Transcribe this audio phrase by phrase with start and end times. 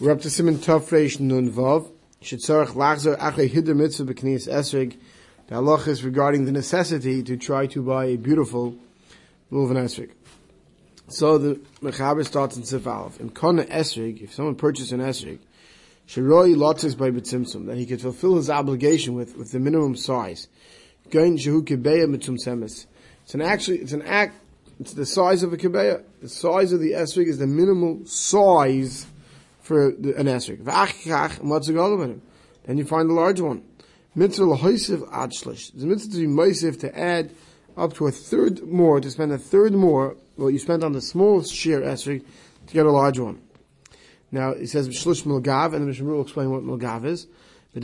[0.00, 1.90] We're up to Simon Tafresh Nun Vav.
[2.22, 4.96] Shetzarach Lachzer Achrei Hidder Mitzvah B'Knias Esrig.
[5.48, 8.76] The halach is regarding the necessity to try to buy a beautiful
[9.50, 10.12] Lulav Esrig.
[11.08, 13.18] So the Mechaber starts in Sif Aleph.
[13.18, 15.40] In Kona Esrig, if someone purchases an Esrig,
[16.06, 20.46] Shiroi Lotzis by B'Tzimtzum, that he could fulfill his obligation with, with the minimum size.
[21.10, 22.86] Gain Shehu Kibeya Mitzum Semis.
[23.24, 24.36] It's an actually, it's an act,
[24.78, 26.04] it's the size of a Kibeya.
[26.22, 29.04] The size of the Esrig is the minimal size
[29.68, 30.64] for the, an Esrig.
[30.64, 32.22] V'achikach, and what's the goal about him?
[32.64, 33.62] Then you find the large one.
[34.14, 35.78] Mitzvah l'hoisiv ad shlish.
[35.78, 37.30] The mitzvah to be moisiv to add
[37.76, 41.02] up to a third more, to spend a third more, what you spent on the
[41.02, 42.24] small share esrig,
[42.66, 43.42] to get a large one.
[44.32, 47.26] Now, it says shlish milgav, and the Mishnah will explain what milgav is.
[47.74, 47.80] So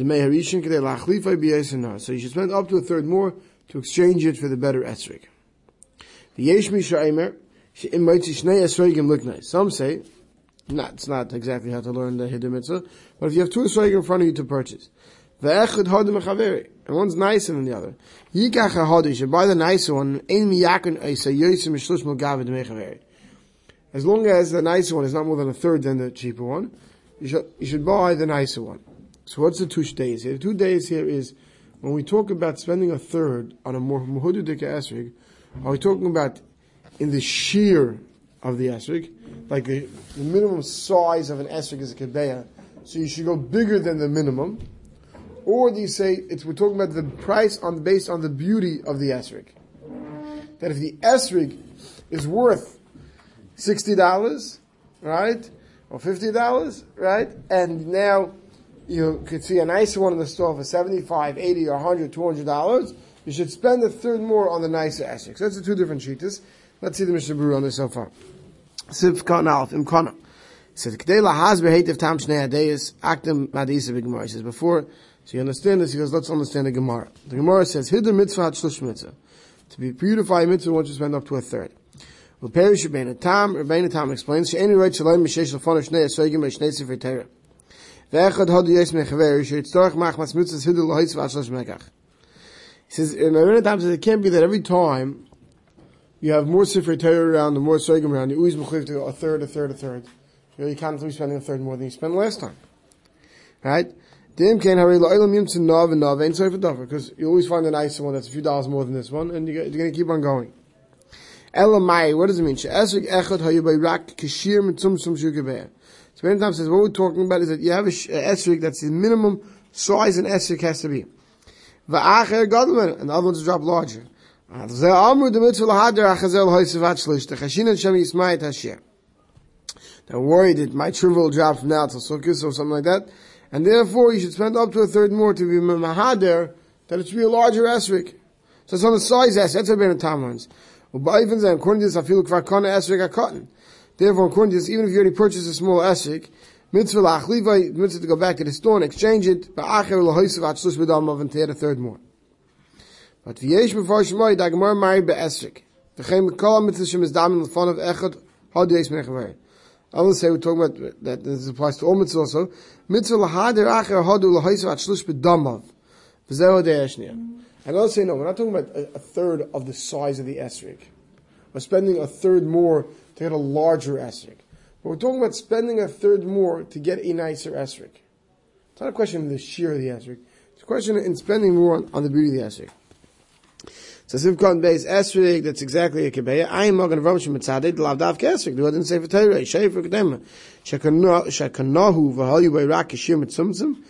[2.13, 3.35] you should spend up to a third more
[3.69, 4.83] to exchange it for the better
[6.73, 7.33] misha
[9.43, 10.03] Some say,
[10.69, 12.83] not, it's not exactly how to learn the Hiddur Mitzvah,
[13.21, 14.89] but if you have two esrogim in front of you to purchase,
[15.43, 16.69] Ve'echad hodim mechaveri.
[16.87, 17.95] And one's nicer than the other.
[18.35, 23.01] Yikach ha'hodim, you should buy the nicer one, ein miyakon eisa yosim mishlush melgavid mechaveri.
[23.93, 26.45] As long as the nicer one is not more than a third than the cheaper
[26.45, 26.75] one,
[27.21, 28.81] you should, you should buy the nicer one.
[29.27, 30.33] So what's the two days here?
[30.33, 31.35] The two days here is,
[31.81, 35.13] when we talk about spending a third on a more muhududik esrig,
[35.65, 36.41] are we talking about
[36.99, 37.99] in the shear
[38.45, 39.11] of the esrig,
[39.49, 42.47] like the, the minimum size of an esrig is a kebeya,
[42.85, 44.61] so you should go bigger than the minimum,
[45.45, 48.81] or do you say it's we're talking about the price on based on the beauty
[48.87, 49.47] of the esrig?
[50.61, 51.59] That if the esrig
[52.11, 52.79] is worth
[53.57, 54.61] sixty dollars,
[55.01, 55.51] right,
[55.91, 58.33] or fifty dollars, right, and now
[58.87, 62.45] you could see a nicer one in the store for 75 80 or 100 200
[62.45, 62.93] dollars
[63.25, 65.39] you should spend a third more on the nicer esrig.
[65.39, 66.41] So that's the two different sheetas.
[66.81, 68.11] Let's see the Mishnah Berurah on this so far.
[68.89, 70.11] Siv Im Kana.
[70.11, 70.17] He
[70.75, 72.93] says, K'dei lahaz behetiv tam shnei adeyis.
[74.23, 74.87] He says, before
[75.25, 75.93] so you understand this?
[75.93, 77.09] He goes, let's understand the Gemara.
[77.27, 79.15] The Gemara says, Hidr mitzvah shlush mitzvah.
[79.71, 81.73] To be purified mitzvah, once you spend up to a third.
[82.41, 86.73] Well, Perish Rebbeinu Tam, Rebbeinu Tam explains, She'eni right shalom mishesh l'fon shnei esogim shnei
[86.73, 87.27] sefer Torah.
[88.13, 91.89] Ve'echad hodu yes mechaver, she'itztorach mach mas mitzvah hidr lohitzvah mekach.
[92.89, 95.27] He says, Rebbeinu Tam says, it can't be that every time
[96.25, 99.13] you have more sefer Torah around, the more sogim around, you always mechav to a
[99.13, 100.07] third, a third, a third.
[100.57, 102.57] You can't be spending a third more than you spent last time.
[103.63, 103.93] Right?
[104.39, 104.75] And because
[107.19, 109.47] you always find a nicer one that's a few dollars more than this one, and
[109.47, 110.55] you're, going to keep on going.
[111.55, 112.57] Elamai, what does it mean?
[112.57, 113.07] So many
[116.41, 119.43] times says what we're talking about is that you have a esrik that's the minimum
[119.73, 121.03] size an esrik has to be.
[121.03, 121.13] And
[121.93, 124.07] the other ones drop larger.
[130.07, 133.09] They're worried it might shrivel drop from now till Sukkot or something like that
[133.55, 136.53] and therefore you should spend up to a third more to be mahader,
[136.89, 138.17] that it should be a larger esrik.
[138.67, 140.49] So it's on the size esrik, that's a bit of timelines.
[140.93, 143.47] According to this, I feel kvarkana esrik cotton.
[143.97, 146.31] Therefore, according to this, even if you already purchased a small esrik,
[146.73, 150.77] mitzvah la'achliva, mitzvah to go back to the store and exchange it, ba'acher l'hoisav atzlus
[150.77, 152.01] b'damav, and to add a third more.
[153.25, 155.63] But v'yesh b'far shemoy, da gemar married be'esrik.
[155.97, 158.21] V'chem kol mitzvah shem is damin l'fon of echad,
[158.55, 159.35] had yesh mechavari.
[159.95, 162.51] I will say we're talking about that this applies to all mitzvahs also.
[162.89, 165.65] Mitzvah lahadir acher hadu lahaisav at shlush bedamav.
[166.31, 167.11] V'zeho de'eshnia.
[167.67, 170.27] And I'll say no, we're not talking about a, a, third of the size of
[170.27, 170.81] the esrik.
[171.55, 174.41] We're spending a third more to get a larger esrik.
[174.83, 178.03] But we're talking about spending a third more to get a nicer esrik.
[178.73, 180.19] It's not a question of the sheer of the esrik.
[180.53, 182.71] It's a question in spending more on, on the beauty of the esrik.
[184.07, 186.47] So Sivkon Beis Esrig, that's exactly a Kebeya.
[186.51, 190.21] I am Mogan Rav Shemitzadik, Lav Dav Kesrig, it in Sefer Torah, Shefer Kedema.
[190.63, 193.83] Shekanahu v'hayu b'rak kishir mitzumtzum.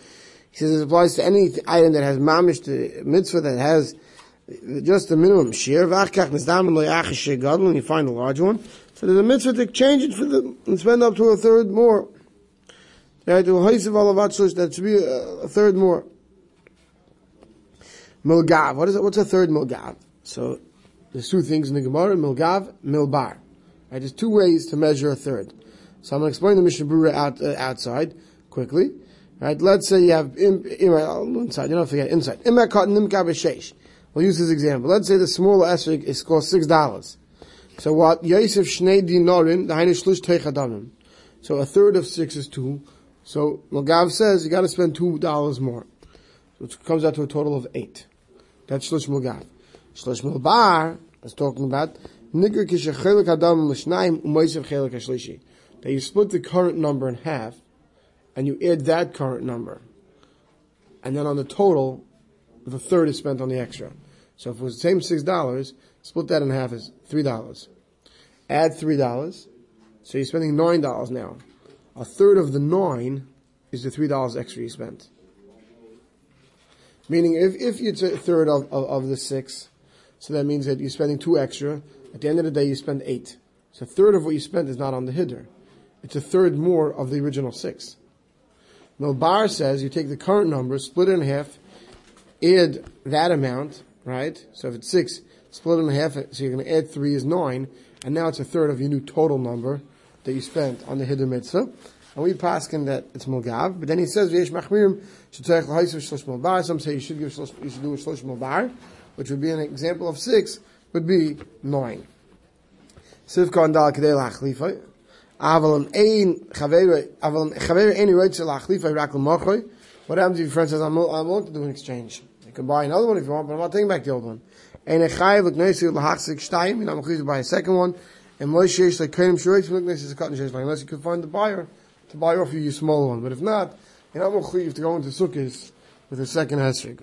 [0.51, 3.93] He says it applies to any item that has mamish, the mitzvah that has
[4.83, 5.85] just the minimum shear.
[5.85, 8.63] V'achkach nizdam lo yachish gadol, and you find a large one.
[8.93, 11.69] So there's a mitzvah to change it for the, and spend up to a third
[11.69, 12.07] more.
[13.25, 16.05] Right, to that should be a, a third more.
[18.23, 18.75] Milgav.
[18.75, 19.03] What is it?
[19.03, 19.97] What's a third milgav?
[20.25, 20.59] So
[21.13, 23.37] there's two things in the Gemara: milgav, milbar.
[23.91, 23.99] Right?
[23.99, 25.53] There's two ways to measure a third.
[26.01, 28.15] So I'm going to explain the Mishnah Berurah out, uh, outside
[28.49, 28.91] quickly.
[29.39, 29.61] Right?
[29.61, 31.69] Let's say you have in, in, inside.
[31.69, 32.41] You don't forget inside.
[32.43, 34.89] We'll use this example.
[34.89, 37.17] Let's say the smaller esrik is cost six dollars.
[37.77, 38.23] So what?
[38.23, 40.89] Yosef shnei dinarin the shlush teichadamim.
[41.41, 42.81] So a third of six is two.
[43.23, 45.85] So Milgav says you got to spend two dollars more,
[46.57, 48.07] which comes out to a total of eight.
[48.67, 49.45] That's shlush Milgav.
[49.95, 51.97] Shlosh Milbar is talking about
[52.33, 55.39] Kishachelik Adam Lishnaim Chelik Hashlishi.
[55.81, 57.55] That you split the current number in half
[58.35, 59.81] and you add that current number,
[61.01, 62.03] and then on the total,
[62.67, 63.93] the third is spent on the extra.
[64.35, 67.69] So if it was the same six dollars, split that in half is three dollars.
[68.49, 69.47] Add three dollars,
[70.03, 71.37] so you're spending nine dollars now.
[71.95, 73.27] A third of the nine
[73.71, 75.07] is the three dollars extra you spent.
[77.07, 79.69] Meaning, if, if it's a third of, of, of, the six,
[80.19, 81.81] so that means that you're spending two extra.
[82.13, 83.37] At the end of the day, you spend eight.
[83.71, 85.47] So a third of what you spent is not on the hiddur.
[86.03, 87.97] It's a third more of the original six.
[88.99, 91.57] Milbar says you take the current number, split it in half,
[92.41, 94.45] add that amount, right?
[94.53, 95.19] So if it's six,
[95.51, 97.67] split it in half, so you're going to add three is nine,
[98.05, 99.81] and now it's a third of your new total number
[100.23, 101.67] that you spent on the hiddur mitzvah.
[102.15, 106.65] And we pass him that it's mulgav, but then he says v'yesh machmirim should shlosh
[106.65, 108.71] Some say you should give you should do a shlosh mulbar,
[109.15, 110.59] which would be an example of six,
[110.93, 112.07] would be nine.
[113.27, 114.81] Sivka and dal kedei lachlifa.
[115.39, 119.67] Aval ein chaver aval chaver ein roitze lachlifa rak l'mochoy.
[120.07, 122.21] What happens if your friend says, I'm, I'm willing to do an exchange?
[122.45, 124.23] You can buy another one if you want, but I'm not taking back the old
[124.23, 124.41] one.
[124.85, 127.95] Ein echayev l'kneisi l'hachzik shtayim, you're not going to buy a second one.
[128.39, 131.27] And Moshe is like kainim shroitz l'kneisi is a cotton unless you can find the
[131.27, 131.67] buyer
[132.09, 133.21] to buy off you your small one.
[133.21, 133.75] But if not,
[134.13, 135.71] you're not mechuyev to go into sukkahs
[136.09, 136.99] with a second esrog.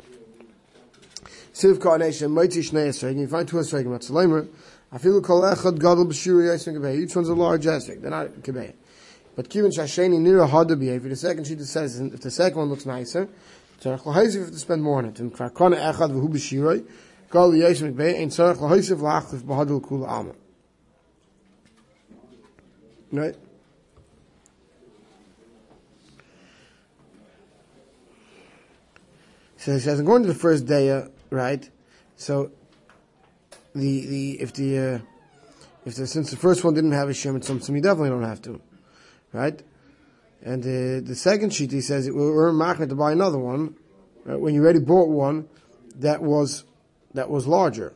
[1.52, 4.48] Siv Karnation, Mighty Shnei Esrog, you find two Esrog, Matzalemer,
[4.94, 6.98] I feel kol echad gadol b'shuri yising kebei.
[7.00, 8.74] Each one's a large esrog, they're not kebei.
[9.34, 12.84] But kivin shasheni nira hada b'yev, the second sheet says, if the second one looks
[12.84, 13.26] nicer,
[13.80, 15.18] tzarech l'haisiv if to spend more on it.
[15.18, 16.86] And kvarkana echad v'hu b'shiroi,
[17.30, 20.34] gadol yising kebei, and tzarech l'haisiv l'achlif b'hadol kula ama.
[23.12, 23.36] Right?
[29.56, 31.68] So he says, I'm going to the first day, right?
[32.16, 32.52] So
[33.74, 34.98] the the if the uh,
[35.84, 38.42] if the since the first one didn't have a shem some, you definitely don't have
[38.42, 38.60] to,
[39.32, 39.60] right?
[40.42, 43.76] And uh, the second sheet he says it will earn machmet to buy another one
[44.24, 44.38] right?
[44.38, 45.48] when you already bought one
[45.96, 46.64] that was
[47.14, 47.94] that was larger,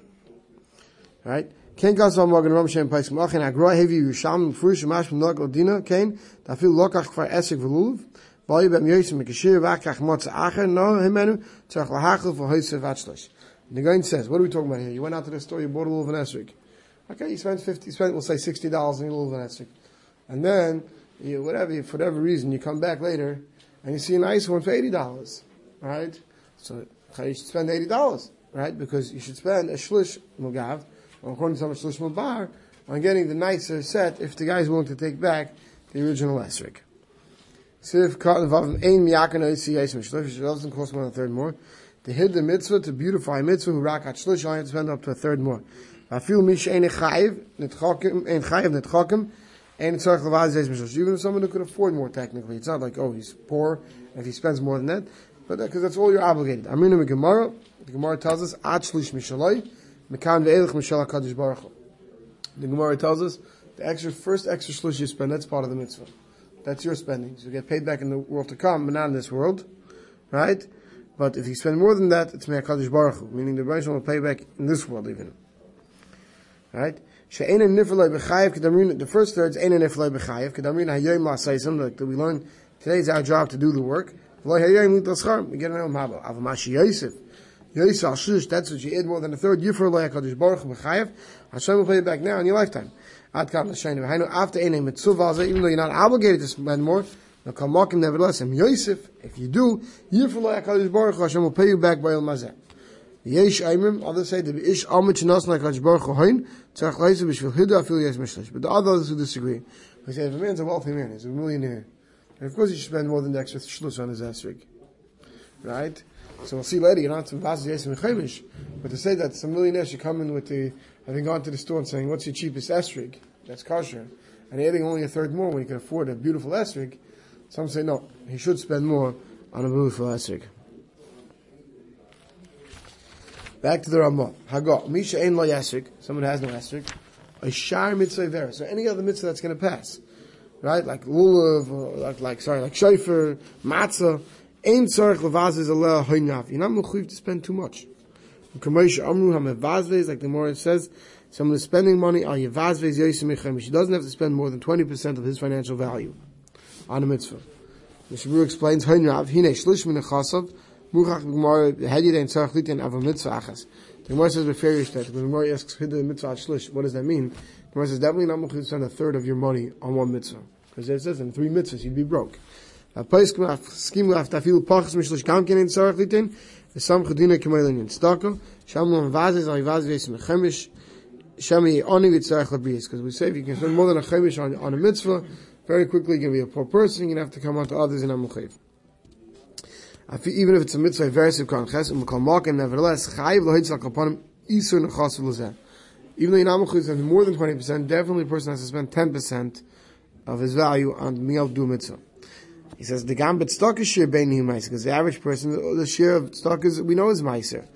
[1.25, 1.51] right?
[1.77, 5.83] Ken gasal morgan ram shem pais machin agra heavy yusham frush mash from nagel dina
[5.83, 8.03] ken da fil lokach kvar esik veluluv
[8.47, 9.01] weil beim no
[11.01, 11.43] himenu.
[13.69, 14.91] The guy says, what are we talking about here?
[14.91, 16.51] You went out to the store, you bought a little of an esrik.
[17.11, 19.67] Okay, you spent 50, you spent, we'll say $60 on a little of an esrik.
[20.29, 20.85] And then,
[21.21, 23.41] you, whatever, for whatever reason, you come back later,
[23.83, 25.43] and you see a nice one for $80.
[25.81, 26.21] Right?
[26.59, 26.87] So,
[27.19, 28.79] you should spend $80, right?
[28.79, 30.85] Because you should spend a shlish mugav,
[31.23, 32.49] or according to some shlish mubar,
[32.89, 35.55] on getting the nicer set if the guy is willing to take back
[35.93, 36.77] the original esrik.
[37.87, 41.55] Sif cotton vav ein miyakan oisi yism shlish doesn't cost more than a third more.
[42.03, 44.91] To hid the mitzvah to beautify mitzvah who rak at shlish I have to spend
[44.91, 45.63] up to a third more.
[46.21, 49.31] Feel mish ein chayiv netchakim ein chayiv netchakim
[49.79, 50.99] ein tzarich levaz yism shlish.
[50.99, 53.79] Even someone who could afford more technically, it's not like oh he's poor
[54.17, 55.05] if he spends more than that,
[55.47, 56.65] but uh, because that's all you're obligated.
[56.65, 57.53] Aminu Gemara,
[57.85, 59.65] the Gemara tells us at shlish mishaloi
[60.11, 61.71] mekan ve'elch mishal hakadosh baruch.
[62.57, 63.39] The Gemara tells us
[63.77, 66.07] the extra first extra shlish you spend that's part of the mitzvah.
[66.67, 67.39] That's your spending.
[67.39, 69.65] So you get paid back in the world to come, but not in this world.
[70.33, 70.67] Right?
[71.17, 74.01] But if you spend more than that, it's Me'akadosh Baruch Hu, meaning the Baruch will
[74.01, 75.33] pay back in this world even.
[76.73, 76.99] Right?
[77.29, 82.17] She'ena nifalei b'chayev the first third is ena nifalei b'chayev, kedamrin hayoyim la'asaysim, like we
[82.17, 82.45] learn,
[82.81, 84.13] today is our job to do the work.
[84.45, 86.21] We get an el mabo.
[86.25, 87.13] Avamashi Yosef,
[87.75, 88.17] Yosef al
[88.49, 91.13] that's what you add more than a third, yifar lo Baruch b'chayev,
[91.53, 92.91] Hashem will pay it back now in your lifetime.
[93.37, 93.99] Ad kam l'shayim.
[93.99, 97.05] Hainu after any mitzvah even though you're not obligated to spend more,
[97.45, 98.41] no kamakim nevertheless.
[98.41, 102.23] Him Yosef, if you do, yirfulay Hakadosh Baruch Hashem will pay you back by El
[102.23, 102.55] Mazeh.
[103.25, 107.53] Yesh Aimim, others say the ish amit like Hakadosh Baruch Hu hain tzarich leisa b'shvil
[107.53, 108.51] hida afil yes mishlish.
[108.51, 109.61] But the others who disagree,
[110.07, 111.87] they say if a man's a wealthy man, he's a millionaire,
[112.41, 114.65] and of course he should spend more than the extra shlus on his esrig,
[115.63, 116.03] right?
[116.45, 117.01] So we'll see later.
[117.03, 118.43] You're not some vazis yes mechemish,
[118.81, 120.73] but to say that some millionaire should come in with the
[121.07, 124.07] having gone to the store and saying, "What's your cheapest esrig?" That's kosher,
[124.51, 126.99] and adding only a third more when he can afford a beautiful esrig.
[127.49, 129.15] Some say no, he should spend more
[129.53, 130.43] on a beautiful esrig.
[133.63, 134.35] Back to the Ramah.
[134.51, 135.89] Hago Misha ein lo esrig.
[136.01, 136.87] Someone has no esrig.
[137.43, 138.53] A shar mitzvah vera.
[138.53, 140.01] So any other mitzvah that's going to pass,
[140.63, 140.85] right?
[140.85, 144.23] Like lulav, or like like sorry, like shayfer, matzah.
[144.67, 146.51] Ein tzarich levaz is a leh hoynav.
[146.51, 147.87] You're not mechuyev to spend too much.
[148.57, 150.91] Like the Morah says,
[151.31, 153.61] someone is spending money on Yavazvez Yosemichem.
[153.61, 156.15] She doesn't have to spend more than 20% of his financial value
[156.89, 157.41] on a mitzvah.
[158.11, 160.03] Mishabru explains, Heinrav, Hine Shlish Min
[160.93, 163.67] Muchach Gemara, Hedide and Tzarech Litin Av a Achas.
[164.05, 165.07] The Gemara says, Referish that.
[165.07, 166.71] The Gemara asks, Hidde Mitzvah Shlish.
[166.71, 167.31] What does that mean?
[167.31, 167.37] The
[167.73, 170.41] Gemara says, definitely not Muchach spend a third of your money on one mitzvah.
[170.71, 172.39] Because it says in three mitzvahs, you'd be broke.
[172.95, 175.71] A place Mishlish Gamkin and
[176.79, 180.69] Sam Khudina Kemelin in Stockholm, Shamlon Vazes, I Vazes in Chemish,
[181.39, 184.39] Shami Oni Vitzach Labis, because we say if you can spend more than a Chemish
[184.39, 185.25] on, on a mitzvah,
[185.67, 187.57] very quickly you're going to be a poor person, you're going to have to come
[187.57, 188.59] on to others in Amuchav.
[190.27, 193.79] Even if it's a mitzvah, very subkan ches, umm and mekal makim, nevertheless, chayiv lohitzal
[193.79, 195.55] kaponim, isur nechas v'lezeh.
[196.19, 199.63] Even though in Amuchav spends more than 20%, definitely a person has to spend 10%
[200.27, 201.99] of his value on the meal do mitzvah.
[202.77, 206.17] He says the gambit stock is share bein meiser because the average person the share
[206.17, 207.67] of stock is we know is meiser.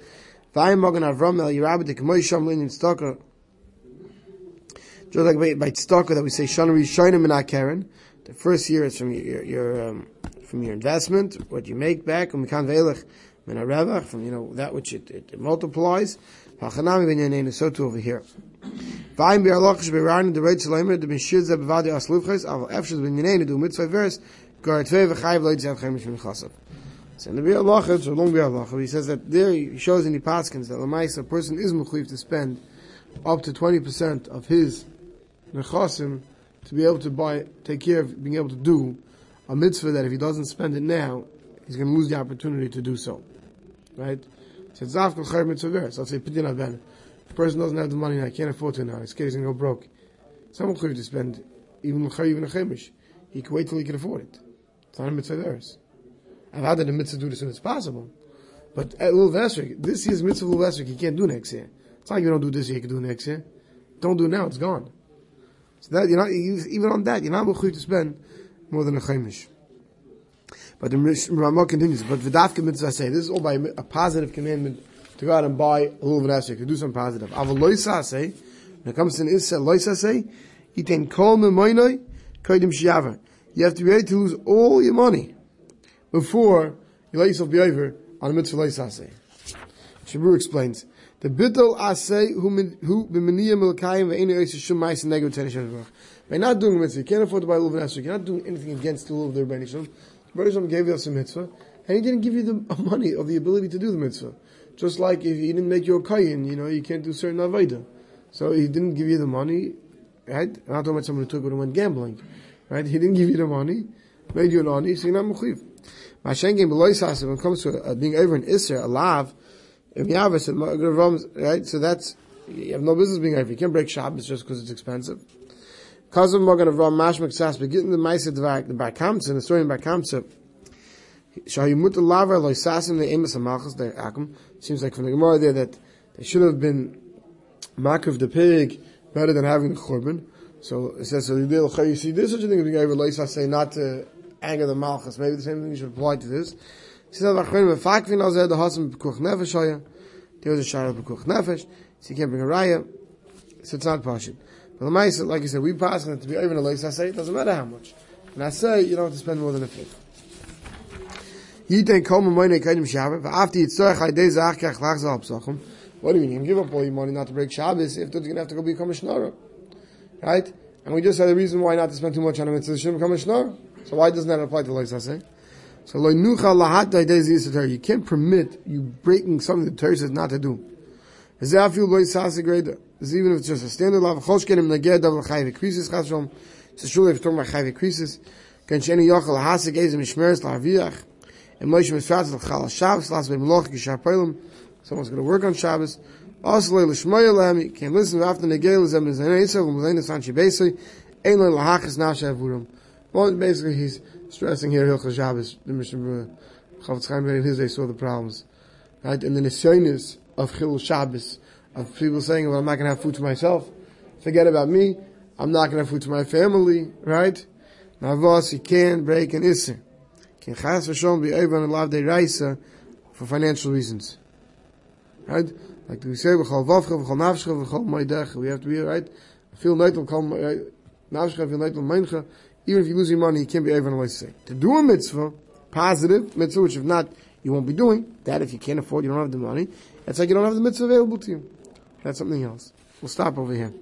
[0.55, 3.19] Vayim mogen avram el yirabit the kmoy shamlin in stocker.
[5.11, 7.89] Just like by, by stocker that we say shana rishonim in karen.
[8.25, 10.07] The first year is from your, your um,
[10.45, 13.03] from your investment, what you make back, and mekan veilach
[13.47, 16.19] min revach from you know that which it, it, it multiplies.
[16.61, 18.23] Hachanami ben yanein so too over here.
[19.17, 20.35] Vayim bi ze bevadi
[23.03, 24.21] ben yanein mitzvah verse
[24.63, 26.51] Gar tvei v'chayiv lo yitzad chayim mishmin chassav.
[27.17, 29.79] So in the Biur Halacha, it's a long Biur Halacha, he says that there he
[29.79, 32.61] shows in the Paskins that Lamais, a person is mechuyev to spend
[33.25, 34.85] up to 20% of his
[35.55, 36.21] nechasim
[36.67, 38.99] to be able to buy, take care of being able to do
[39.49, 41.25] a mitzvah that if he doesn't spend it now,
[41.67, 43.23] he's going to lose the opportunity to do so.
[43.97, 44.23] Right?
[44.75, 46.81] So it's Zavkal Chayim Mitzvah So I'll say, Pidin Ben.
[47.25, 49.31] If a person doesn't have the money now, he can't afford to now, he's going
[49.31, 49.89] to go broke.
[50.53, 51.43] Some mechuyev to spend
[51.83, 52.91] even Chayiv and a Chemish.
[53.31, 54.39] He can wait till he can afford it.
[54.91, 55.79] It's not a mitzvah theirs.
[56.53, 58.11] I've had the mitzvah do this as soon as possible.
[58.75, 61.71] But at Lulav Esrik, this year's mitzvah Lulav Esrik, you can't do next year.
[62.01, 63.45] It's like you don't do this year, you can do next year.
[64.01, 64.91] Don't do it now, it's gone.
[65.81, 68.23] So that, you're not, even on that, you're not going to spend
[68.71, 69.47] more than a chaimish.
[70.81, 74.85] But the Ramah continues, but Vidavka mitzvah say, this is all by a positive commandment
[75.19, 77.31] to go out and buy a Lulav Esrik, to do something positive.
[77.31, 78.33] Aval loisa say,
[78.83, 80.25] when it comes to an Issa, loisa say,
[80.77, 82.01] Yitain kol memoinoi,
[82.43, 83.19] koidim shiava
[83.55, 85.35] you have to be ready to lose all your money
[86.13, 86.77] before
[87.13, 89.11] you let yourself be over on a mitzvah leisase.
[90.07, 90.87] Shabur explains,
[91.21, 95.87] the bittul asay who b'meniyah milkayim ve'enu yoyse shum ma'is neged tenish
[96.29, 98.47] By not doing a mitzvah, you can't afford to buy a and you're not doing
[98.47, 99.89] anything against the luv of the Rebbeinu.
[100.35, 101.49] The Rebbeinu gave you some mitzvah,
[101.87, 104.33] and he didn't give you the money of the ability to do the mitzvah.
[104.77, 107.39] Just like if he didn't make you a kayin, you know, you can't do certain
[107.39, 107.85] avodah.
[108.31, 109.73] So he didn't give you the money,
[110.27, 110.49] right?
[110.49, 112.23] I'm not talking about someone who took it and went gambling.
[112.71, 112.87] Right?
[112.87, 113.85] He didn't give you the money,
[114.33, 115.61] made you an ani, so you're not mechiv.
[116.25, 119.35] Mashengen beloy sasa, when it comes to uh, being over in Isser, a lav,
[119.95, 120.07] it,
[121.43, 121.67] right?
[121.67, 122.17] So that's,
[122.49, 123.51] you have no business being over.
[123.51, 125.21] You can't break Shabbos just because it's expensive.
[126.13, 129.63] Of Morgan of Ram Mashmak Sas, but getting the Maisa Dvak, the Bakamsa, the story
[129.63, 130.25] in Bakamsa,
[131.47, 135.79] Shahimut Lava Sasim, the Amos Malchus, the Akum, seems like from the Gemara there that
[136.17, 137.01] they should have been
[137.79, 138.81] Makav the pig
[139.15, 140.27] better than having the Churban.
[140.63, 144.07] So it says, so you see, there's such a thing as I say not to
[144.43, 145.19] anger the Malchus.
[145.19, 146.53] Maybe the same thing should apply to this.
[147.09, 147.67] He says, Vachrin,
[149.53, 149.81] Hoya.
[150.43, 151.67] There was a Shara Pekuch Nefesh.
[152.01, 152.87] So you can't bring a Raya.
[153.63, 154.37] So it's not Pashin.
[154.79, 157.09] But the Maisa, like I said, we pass it to be over the I say,
[157.09, 157.93] it doesn't matter how much.
[158.35, 159.97] And I say, you don't have to spend more than a fifth.
[161.69, 165.21] Yiten kol memoyne kaidim Shabbat, v'afti yitzorach haydei zach kach lach zal.
[166.01, 166.45] What do you mean?
[166.45, 168.55] Give up all your money not to break Shabbos if you're going to have to
[168.55, 169.35] go become a Shnara.
[170.23, 170.53] Right?
[170.85, 172.79] And we just had a reason why not to spend too much on a mitzvah
[172.79, 173.57] shouldn't become a shnor.
[173.85, 175.23] So why doesn't that apply to Lois Haseh?
[175.85, 180.39] So loy nucha lahat You can't permit you breaking something the Torah says not to
[180.39, 180.65] do.
[181.41, 182.79] Feel loy sase greda?
[183.01, 186.31] Is even if it's just a standard lav choshken im neged av l'chayv krisis chashom.
[186.75, 188.21] It's a shul if about chayv krisis.
[188.67, 191.03] Kan sheni yochel lahasik ezim mishmeres lahaviach.
[191.59, 194.37] And Moshe misfatz l'chal Shabbos las be'meloch gishar poilim.
[194.83, 195.99] Someone's going to work on Shabbos.
[196.43, 200.79] Aslei l'shmoya lehem, you can listen after negel is an esav, l'mlein san shibesei,
[201.25, 202.67] ein lo lahachas nasha avurim.
[203.13, 206.29] Well, basically he's stressing here Hilchah Shabbos, the Mishnah
[206.81, 208.45] Chofetz Chaim in his day saw the problems.
[209.03, 209.23] Right?
[209.23, 211.39] And the nisyonis of Chil Shabbos,
[211.75, 213.69] of people saying, well, I'm not going to have food for myself.
[214.23, 214.97] Forget about me.
[215.39, 216.93] I'm not going to have food for my family.
[217.03, 217.45] Right?
[218.01, 219.81] Now, Navos, you can't break an Isser.
[220.41, 222.59] Can chas v'shom be over on a lav de raisa
[223.13, 224.19] for financial reasons.
[225.27, 225.51] Right?
[225.91, 226.37] Like we say.
[226.37, 226.55] We have
[228.61, 229.09] to be, right?
[229.57, 232.25] Feel neitel, kol nafshcha, feel neitel, meincha.
[232.67, 234.33] Even if you lose your money, you can't be even to say.
[234.47, 235.33] To do a mitzvah,
[235.73, 237.09] positive mitzvah, which if not,
[237.43, 239.67] you won't be doing, that if you can't afford, you don't have the money,
[240.07, 241.51] it's like you don't have the mitzvah available to you.
[242.05, 242.73] That's something else.
[243.03, 243.73] We'll stop over here.